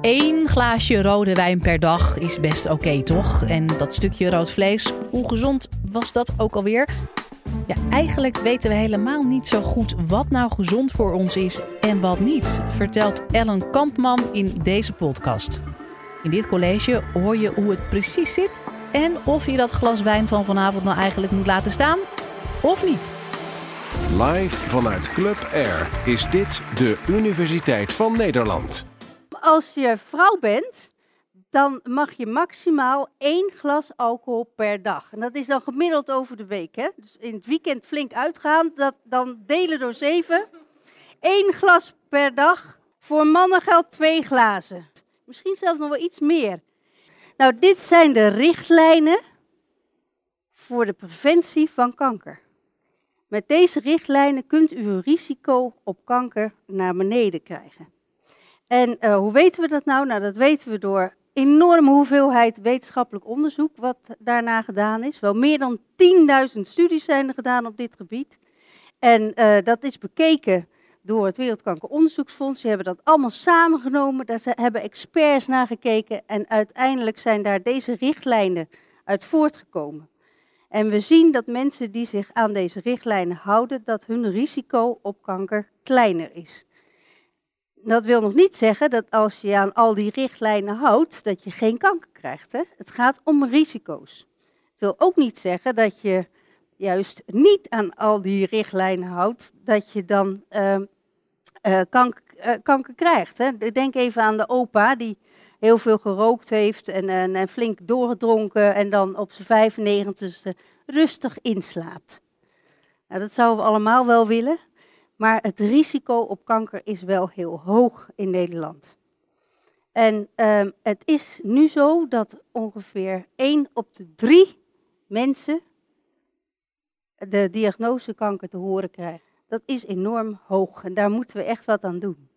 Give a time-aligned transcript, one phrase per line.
[0.00, 3.42] één glaasje rode wijn per dag is best oké, toch?
[3.42, 6.88] En dat stukje rood vlees, hoe gezond was dat ook alweer?
[7.66, 12.00] Ja, eigenlijk weten we helemaal niet zo goed wat nou gezond voor ons is en
[12.00, 15.60] wat niet, vertelt Ellen Kampman in deze podcast.
[16.22, 18.60] In dit college hoor je hoe het precies zit
[18.92, 21.98] en of je dat glas wijn van vanavond nou eigenlijk moet laten staan
[22.60, 23.10] of niet.
[24.18, 28.89] Live vanuit Club Air is dit de Universiteit van Nederland.
[29.40, 30.90] Als je vrouw bent,
[31.50, 35.12] dan mag je maximaal één glas alcohol per dag.
[35.12, 36.76] En dat is dan gemiddeld over de week.
[36.76, 36.88] Hè?
[36.96, 40.48] Dus in het weekend flink uitgaan, dat, dan delen door zeven.
[41.20, 42.78] Eén glas per dag.
[42.98, 44.88] Voor mannen geldt twee glazen.
[45.24, 46.60] Misschien zelfs nog wel iets meer.
[47.36, 49.20] Nou, dit zijn de richtlijnen
[50.52, 52.40] voor de preventie van kanker.
[53.28, 57.99] Met deze richtlijnen kunt u uw risico op kanker naar beneden krijgen.
[58.70, 60.06] En uh, hoe weten we dat nou?
[60.06, 65.20] Nou, dat weten we door enorme hoeveelheid wetenschappelijk onderzoek wat daarna gedaan is.
[65.20, 65.78] Wel meer dan
[66.56, 68.38] 10.000 studies zijn er gedaan op dit gebied.
[68.98, 70.68] En uh, dat is bekeken
[71.02, 72.60] door het Wereldkankeronderzoeksfonds.
[72.60, 74.26] Die hebben dat allemaal samengenomen.
[74.26, 76.22] Daar hebben experts naar gekeken.
[76.26, 78.68] En uiteindelijk zijn daar deze richtlijnen
[79.04, 80.08] uit voortgekomen.
[80.68, 85.22] En we zien dat mensen die zich aan deze richtlijnen houden, dat hun risico op
[85.22, 86.64] kanker kleiner is.
[87.82, 91.50] Dat wil nog niet zeggen dat als je aan al die richtlijnen houdt, dat je
[91.50, 92.52] geen kanker krijgt.
[92.52, 92.62] Hè?
[92.76, 94.26] Het gaat om risico's.
[94.70, 96.26] Het wil ook niet zeggen dat je
[96.76, 100.76] juist niet aan al die richtlijnen houdt, dat je dan uh,
[101.68, 103.38] uh, kanker, uh, kanker, krijgt.
[103.38, 103.56] Hè?
[103.56, 105.18] Denk even aan de opa die
[105.58, 111.38] heel veel gerookt heeft en, en, en flink doorgedronken en dan op zijn 95ste rustig
[111.42, 112.20] inslaapt.
[113.08, 114.58] Nou, dat zouden we allemaal wel willen,
[115.20, 118.96] maar het risico op kanker is wel heel hoog in Nederland.
[119.92, 124.62] En um, het is nu zo dat ongeveer 1 op de 3
[125.06, 125.60] mensen
[127.16, 129.26] de diagnose kanker te horen krijgen.
[129.48, 132.28] Dat is enorm hoog en daar moeten we echt wat aan doen.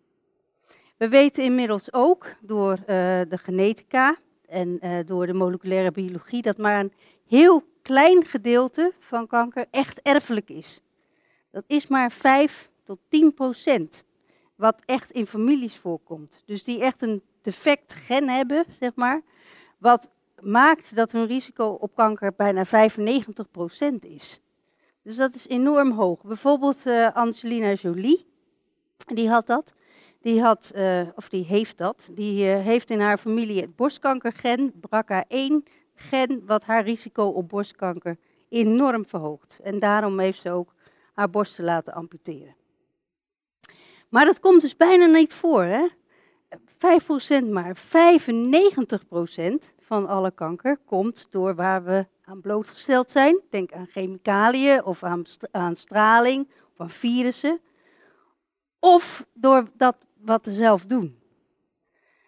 [0.96, 2.86] We weten inmiddels ook door uh,
[3.28, 4.16] de genetica
[4.46, 6.92] en uh, door de moleculaire biologie dat maar een
[7.26, 10.80] heel klein gedeelte van kanker echt erfelijk is.
[11.50, 14.04] Dat is maar 5 tot 10 procent
[14.54, 16.42] wat echt in families voorkomt.
[16.46, 19.22] Dus die echt een defect gen hebben, zeg maar,
[19.78, 24.40] wat maakt dat hun risico op kanker bijna 95 procent is.
[25.02, 26.22] Dus dat is enorm hoog.
[26.22, 28.26] Bijvoorbeeld uh, Angelina Jolie,
[29.06, 29.72] die had dat.
[30.20, 32.08] Die had, uh, of die heeft dat.
[32.12, 38.16] Die uh, heeft in haar familie het borstkankergen, BRCA1 gen, wat haar risico op borstkanker
[38.48, 39.58] enorm verhoogt.
[39.62, 40.74] En daarom heeft ze ook
[41.14, 42.54] haar borsten laten amputeren.
[44.14, 45.86] Maar dat komt dus bijna niet voor, hè?
[47.44, 47.76] 5% maar.
[47.76, 47.80] 95%
[49.80, 53.40] van alle kanker komt door waar we aan blootgesteld zijn.
[53.50, 57.60] Denk aan chemicaliën of aan, aan straling of aan virussen.
[58.78, 61.18] Of door dat wat we zelf doen.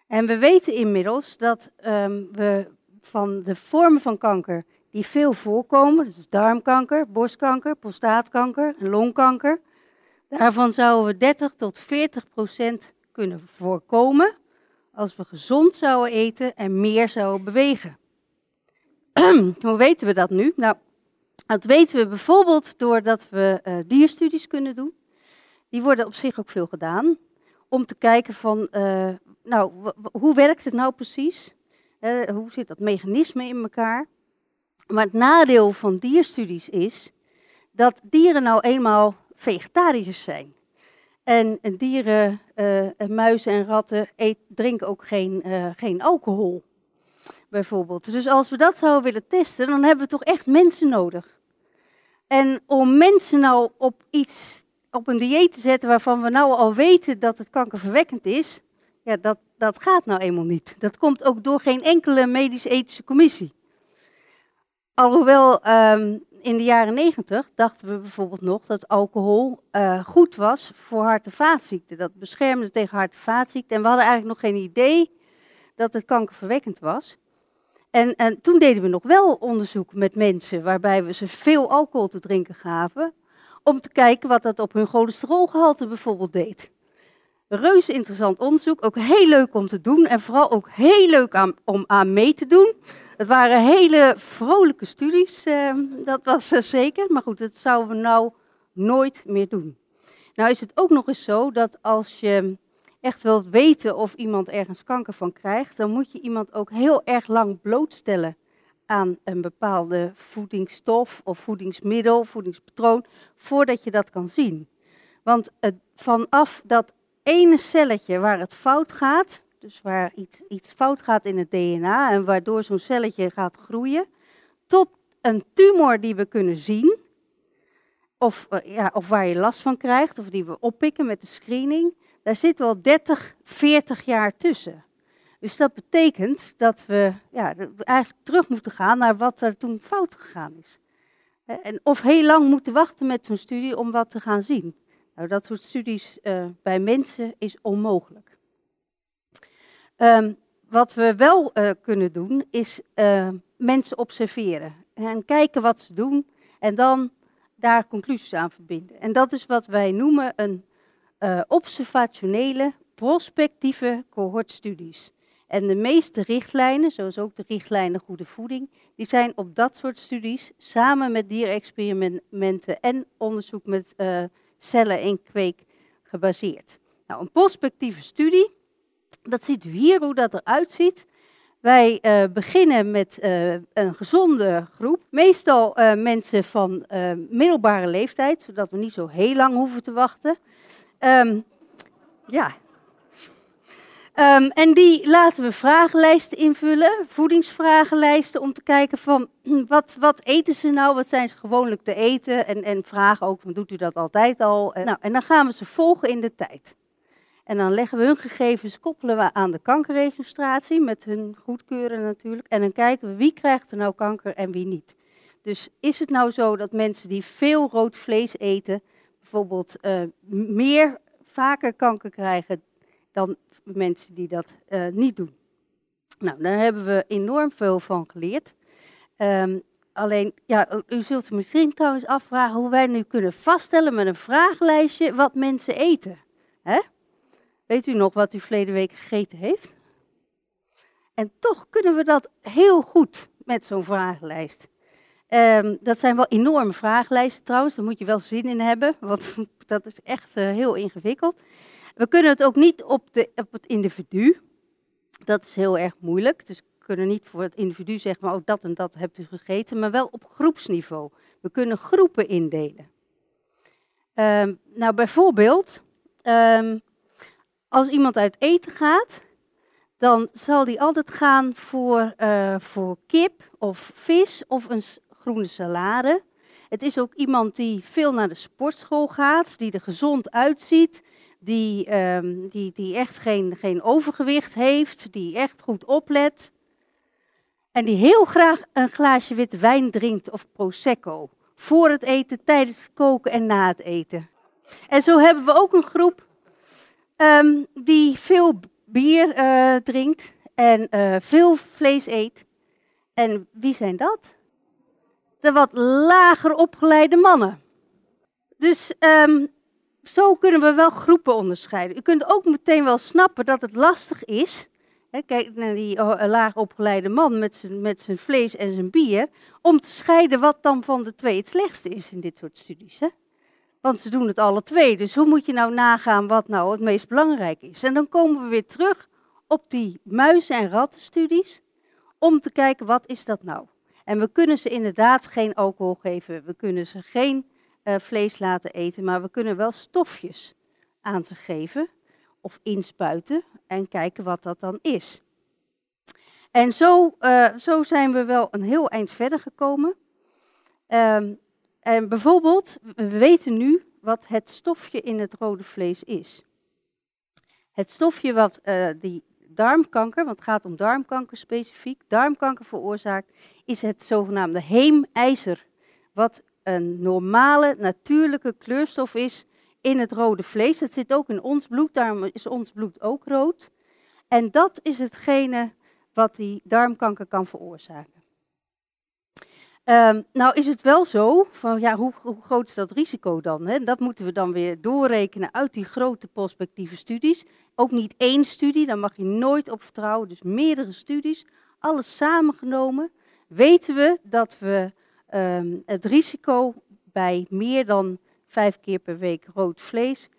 [0.07, 2.67] En we weten inmiddels dat um, we
[3.01, 9.61] van de vormen van kanker die veel voorkomen, dus darmkanker, borstkanker, prostaatkanker en longkanker,
[10.29, 14.35] daarvan zouden we 30 tot 40 procent kunnen voorkomen
[14.93, 17.97] als we gezond zouden eten en meer zouden bewegen.
[19.61, 20.53] Hoe weten we dat nu?
[20.55, 20.75] Nou,
[21.45, 24.93] dat weten we bijvoorbeeld doordat we uh, dierstudies kunnen doen.
[25.69, 27.17] Die worden op zich ook veel gedaan.
[27.69, 29.09] Om te kijken van, uh,
[29.43, 31.53] nou, hoe werkt het nou precies?
[32.27, 34.07] Hoe zit dat mechanisme in elkaar?
[34.87, 37.11] Maar het nadeel van dierstudies is
[37.71, 40.55] dat dieren nou eenmaal vegetariërs zijn.
[41.23, 46.63] En dieren, uh, muizen en ratten eet, drinken ook geen, uh, geen alcohol,
[47.49, 48.11] bijvoorbeeld.
[48.11, 51.39] Dus als we dat zouden willen testen, dan hebben we toch echt mensen nodig.
[52.27, 56.73] En om mensen nou op iets, op een dieet te zetten waarvan we nou al
[56.73, 58.61] weten dat het kankerverwekkend is,
[59.03, 60.75] ja, dat, dat gaat nou eenmaal niet.
[60.79, 63.53] Dat komt ook door geen enkele medisch-ethische commissie.
[64.93, 70.71] Alhoewel um, in de jaren negentig dachten we bijvoorbeeld nog dat alcohol uh, goed was
[70.73, 71.97] voor hart- en vaatziekten.
[71.97, 73.75] Dat beschermde tegen hart- en vaatziekten.
[73.75, 75.11] En we hadden eigenlijk nog geen idee
[75.75, 77.17] dat het kankerverwekkend was.
[77.89, 82.07] En, en toen deden we nog wel onderzoek met mensen waarbij we ze veel alcohol
[82.07, 83.13] te drinken gaven.
[83.63, 86.71] Om te kijken wat dat op hun cholesterolgehalte bijvoorbeeld deed.
[87.47, 91.83] Reuze interessant onderzoek, ook heel leuk om te doen en vooral ook heel leuk om
[91.87, 92.73] aan mee te doen.
[93.17, 97.11] Het waren hele vrolijke studies, eh, dat was uh, zeker.
[97.11, 98.31] Maar goed, dat zouden we nou
[98.71, 99.77] nooit meer doen.
[100.35, 102.57] Nou is het ook nog eens zo dat als je
[103.01, 107.01] echt wilt weten of iemand ergens kanker van krijgt, dan moet je iemand ook heel
[107.03, 108.37] erg lang blootstellen
[108.85, 113.05] aan een bepaalde voedingsstof of voedingsmiddel, voedingspatroon,
[113.35, 114.67] voordat je dat kan zien.
[115.23, 116.93] Want het, vanaf dat
[117.23, 122.11] ene celletje waar het fout gaat, dus waar iets, iets fout gaat in het DNA
[122.11, 124.05] en waardoor zo'n celletje gaat groeien,
[124.65, 124.89] tot
[125.21, 126.97] een tumor die we kunnen zien,
[128.17, 131.27] of, eh, ja, of waar je last van krijgt, of die we oppikken met de
[131.27, 131.93] screening,
[132.23, 134.85] daar zit wel 30, 40 jaar tussen.
[135.39, 140.15] Dus dat betekent dat we ja, eigenlijk terug moeten gaan naar wat er toen fout
[140.15, 140.79] gegaan is.
[141.45, 144.75] En of heel lang moeten wachten met zo'n studie om wat te gaan zien.
[145.15, 148.26] Nou, dat soort studies uh, bij mensen is onmogelijk.
[149.97, 150.37] Um,
[150.69, 154.75] wat we wel uh, kunnen doen, is uh, mensen observeren.
[154.93, 156.27] En kijken wat ze doen
[156.59, 157.11] en dan
[157.55, 159.01] daar conclusies aan verbinden.
[159.01, 160.65] En dat is wat wij noemen een
[161.47, 165.11] observationele, prospectieve cohortstudies.
[165.47, 169.97] En de meeste richtlijnen, zoals ook de richtlijnen goede voeding, die zijn op dat soort
[169.97, 174.23] studies samen met dierexperimenten en onderzoek met uh,
[174.57, 175.63] cellen en kweek
[176.03, 176.79] gebaseerd.
[177.07, 178.55] Nou, een prospectieve studie,
[179.21, 181.05] dat ziet u hier hoe dat eruit ziet.
[181.59, 186.85] Wij uh, beginnen met uh, een gezonde groep, meestal mensen van
[187.29, 190.37] middelbare leeftijd, zodat we niet zo heel lang hoeven te wachten.
[190.99, 191.43] Um,
[192.27, 192.51] ja,
[194.19, 199.27] Um, en die laten we vragenlijsten invullen, voedingsvragenlijsten, om te kijken van
[199.67, 202.47] wat, wat eten ze nou, wat zijn ze gewoonlijk te eten.
[202.47, 204.73] En, en vragen ook, doet u dat altijd al?
[204.73, 206.75] En, nou, en dan gaan we ze volgen in de tijd.
[207.47, 212.47] En dan leggen we hun gegevens, koppelen we aan de kankerregistratie, met hun goedkeuren natuurlijk.
[212.47, 214.95] En dan kijken we wie krijgt er nou kanker en wie niet.
[215.41, 218.81] Dus is het nou zo dat mensen die veel rood vlees eten,
[219.19, 220.01] bijvoorbeeld uh,
[220.55, 222.61] meer, vaker kanker krijgen
[223.11, 225.35] dan mensen die dat uh, niet doen.
[226.19, 228.55] Nou, daar hebben we enorm veel van geleerd.
[229.17, 229.61] Um,
[229.93, 235.13] alleen, ja, u zult misschien trouwens afvragen hoe wij nu kunnen vaststellen met een vragenlijstje
[235.13, 236.17] wat mensen eten.
[236.61, 236.79] Hè?
[237.67, 239.75] Weet u nog wat u verleden week gegeten heeft?
[241.13, 244.67] En toch kunnen we dat heel goed met zo'n vragenlijst.
[245.29, 249.37] Um, dat zijn wel enorme vragenlijsten trouwens, daar moet je wel zin in hebben, want
[249.65, 251.39] dat is echt uh, heel ingewikkeld.
[251.95, 254.39] We kunnen het ook niet op, de, op het individu.
[255.23, 256.45] Dat is heel erg moeilijk.
[256.45, 259.25] Dus we kunnen niet voor het individu zeggen, maar oh, dat en dat hebt u
[259.25, 261.09] gegeten, maar wel op groepsniveau.
[261.41, 262.89] We kunnen groepen indelen.
[264.15, 265.83] Um, nou, bijvoorbeeld,
[266.23, 266.81] um,
[267.69, 269.21] als iemand uit eten gaat,
[269.97, 276.23] dan zal die altijd gaan voor, uh, voor kip of vis of een groene salade.
[276.69, 281.03] Het is ook iemand die veel naar de sportschool gaat, die er gezond uitziet,
[281.39, 286.51] die, um, die, die echt geen, geen overgewicht heeft, die echt goed oplet.
[287.71, 291.29] En die heel graag een glaasje witte wijn drinkt of prosecco.
[291.55, 294.29] Voor het eten, tijdens het koken en na het eten.
[294.87, 296.26] En zo hebben we ook een groep
[297.17, 302.45] um, die veel bier uh, drinkt en uh, veel vlees eet.
[303.13, 304.35] En wie zijn dat?
[305.39, 307.59] De wat lager opgeleide mannen.
[308.57, 309.47] Dus um,
[310.03, 311.97] zo kunnen we wel groepen onderscheiden.
[311.97, 314.67] U kunt ook meteen wel snappen dat het lastig is.
[315.11, 318.89] Hè, kijk naar die oh, laag opgeleide man met zijn, met zijn vlees en zijn
[318.89, 319.27] bier.
[319.61, 322.99] Om te scheiden wat dan van de twee het slechtste is in dit soort studies.
[322.99, 323.07] Hè?
[323.87, 324.97] Want ze doen het alle twee.
[324.97, 327.83] Dus hoe moet je nou nagaan wat nou het meest belangrijk is?
[327.83, 329.09] En dan komen we weer terug
[329.47, 331.61] op die muizen- en rattenstudies.
[332.19, 333.67] Om te kijken wat is dat nou?
[334.03, 336.43] En we kunnen ze inderdaad geen alcohol geven.
[336.45, 337.49] We kunnen ze geen
[337.83, 340.53] uh, vlees laten eten, maar we kunnen wel stofjes
[341.01, 341.89] aan ze geven
[342.41, 345.21] of inspuiten en kijken wat dat dan is.
[346.51, 349.95] En zo, uh, zo zijn we wel een heel eind verder gekomen.
[350.87, 351.39] Um,
[351.87, 356.41] en bijvoorbeeld, we weten nu wat het stofje in het rode vlees is.
[357.71, 363.31] Het stofje wat uh, die darmkanker, want het gaat om darmkanker specifiek, darmkanker veroorzaakt,
[363.65, 365.65] is het zogenaamde heemijzer,
[366.13, 369.45] wat een normale, natuurlijke kleurstof is
[369.81, 370.79] in het rode vlees.
[370.79, 373.69] Het zit ook in ons bloed, daarom is ons bloed ook rood.
[374.27, 375.71] En dat is hetgene
[376.13, 378.16] wat die darmkanker kan veroorzaken.
[379.89, 383.67] Um, nou is het wel zo, van ja, hoe, groot is dat risico dan?
[383.67, 383.79] Hè?
[383.79, 387.45] Dat moeten we dan weer doorrekenen uit die grote prospectieve studies.
[387.75, 391.45] Ook niet één studie, daar mag je nooit op vertrouwen, dus meerdere studies.
[391.79, 393.11] Alles samengenomen
[393.47, 394.91] weten we dat we
[395.33, 400.31] um, het risico bij meer dan vijf keer per week rood vlees 17%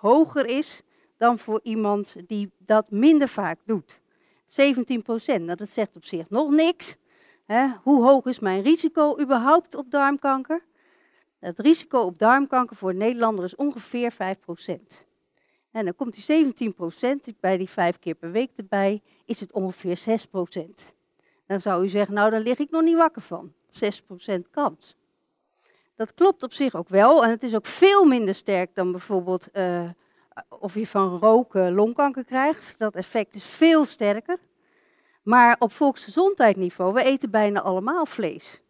[0.00, 0.82] hoger is
[1.16, 4.00] dan voor iemand die dat minder vaak doet.
[4.46, 6.96] 17 procent, nou, dat zegt op zich nog niks.
[7.44, 7.68] Hè?
[7.82, 10.64] Hoe hoog is mijn risico überhaupt op darmkanker?
[11.38, 15.06] Het risico op darmkanker voor een Nederlander is ongeveer 5 procent.
[15.70, 19.52] En dan komt die 17 procent bij die vijf keer per week erbij, is het
[19.52, 20.94] ongeveer 6 procent.
[21.46, 23.52] Dan zou u zeggen, nou, daar lig ik nog niet wakker van.
[23.70, 24.96] 6 procent kans.
[25.94, 27.24] Dat klopt op zich ook wel.
[27.24, 29.90] En het is ook veel minder sterk dan bijvoorbeeld uh,
[30.48, 32.78] of je van roken longkanker krijgt.
[32.78, 34.38] Dat effect is veel sterker.
[35.22, 38.60] Maar op volksgezondheidsniveau, we eten bijna allemaal vlees.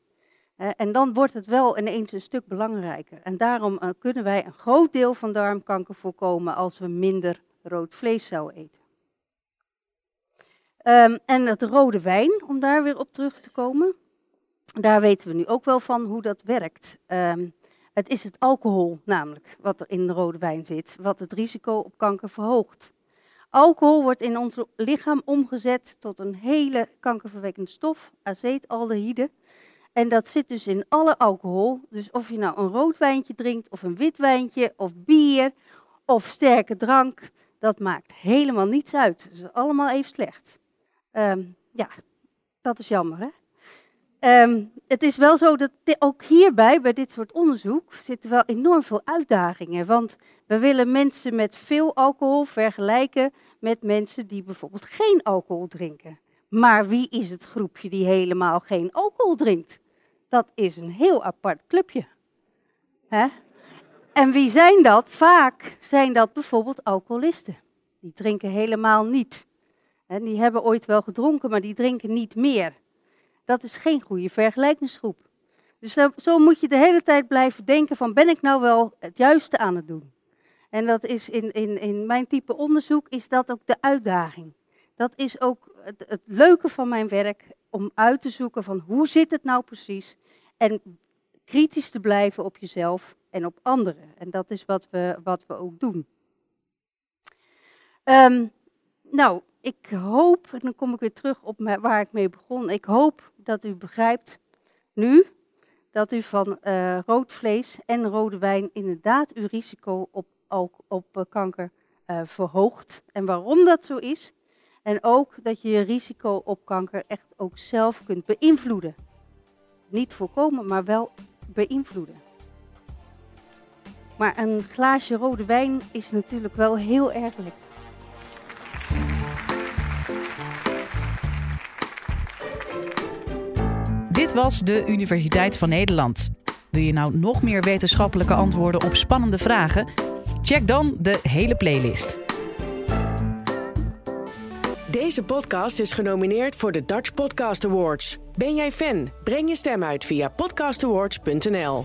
[0.56, 3.20] En dan wordt het wel ineens een stuk belangrijker.
[3.22, 7.94] En daarom eh, kunnen wij een groot deel van darmkanker voorkomen als we minder rood
[7.94, 8.82] vlees zouden eten.
[10.84, 13.94] Um, en het rode wijn, om daar weer op terug te komen.
[14.80, 16.98] Daar weten we nu ook wel van hoe dat werkt.
[17.06, 17.54] Um,
[17.92, 21.72] het is het alcohol namelijk wat er in de rode wijn zit, wat het risico
[21.72, 22.92] op kanker verhoogt.
[23.54, 29.30] Alcohol wordt in ons lichaam omgezet tot een hele kankerverwekkende stof, acetaldehyde.
[29.92, 31.80] En dat zit dus in alle alcohol.
[31.90, 35.52] Dus of je nou een rood wijntje drinkt, of een wit wijntje, of bier,
[36.04, 39.22] of sterke drank, dat maakt helemaal niets uit.
[39.22, 40.58] Het is allemaal even slecht.
[41.12, 41.88] Um, ja,
[42.60, 43.28] dat is jammer, hè?
[44.24, 48.82] Um, het is wel zo dat ook hierbij, bij dit soort onderzoek, zitten wel enorm
[48.82, 49.86] veel uitdagingen.
[49.86, 56.18] Want we willen mensen met veel alcohol vergelijken met mensen die bijvoorbeeld geen alcohol drinken.
[56.48, 59.80] Maar wie is het groepje die helemaal geen alcohol drinkt?
[60.28, 62.06] Dat is een heel apart clubje.
[63.08, 63.26] Hè?
[64.12, 65.08] En wie zijn dat?
[65.08, 67.56] Vaak zijn dat bijvoorbeeld alcoholisten.
[68.00, 69.46] Die drinken helemaal niet.
[70.06, 72.80] En die hebben ooit wel gedronken, maar die drinken niet meer.
[73.44, 75.28] Dat is geen goede vergelijkingsgroep.
[75.78, 79.16] Dus zo, moet je de hele tijd blijven denken van ben ik nou wel het
[79.16, 80.12] juiste aan het doen?
[80.70, 84.52] En dat is in, in, in mijn type onderzoek is dat ook de uitdaging.
[84.94, 89.30] Dat is ook het, leuke van mijn werk, om uit te zoeken van hoe zit
[89.30, 90.16] het nou precies?
[90.56, 90.80] En
[91.44, 94.14] kritisch te blijven op jezelf en op anderen.
[94.18, 96.06] En dat is wat we, wat we ook doen.
[98.04, 98.50] Um,
[99.02, 102.70] nou, ik hoop, en dan kom ik weer terug op waar ik mee begon.
[102.70, 104.38] Ik hoop dat u begrijpt
[104.92, 105.26] nu
[105.92, 110.26] dat u van uh, rood vlees en rode wijn inderdaad uw risico op,
[110.88, 111.70] op uh, kanker
[112.06, 113.04] uh, verhoogt.
[113.12, 114.32] En waarom dat zo is.
[114.82, 118.94] En ook dat je je risico op kanker echt ook zelf kunt beïnvloeden.
[119.88, 121.12] Niet voorkomen, maar wel
[121.46, 122.20] beïnvloeden.
[124.18, 127.61] Maar een glaasje rode wijn is natuurlijk wel heel erg lekker.
[134.34, 136.30] Was de Universiteit van Nederland.
[136.70, 139.88] Wil je nou nog meer wetenschappelijke antwoorden op spannende vragen?
[140.42, 142.18] Check dan de hele playlist.
[144.90, 148.18] Deze podcast is genomineerd voor de Dutch Podcast Awards.
[148.36, 149.08] Ben jij fan?
[149.24, 151.84] Breng je stem uit via podcastawards.nl.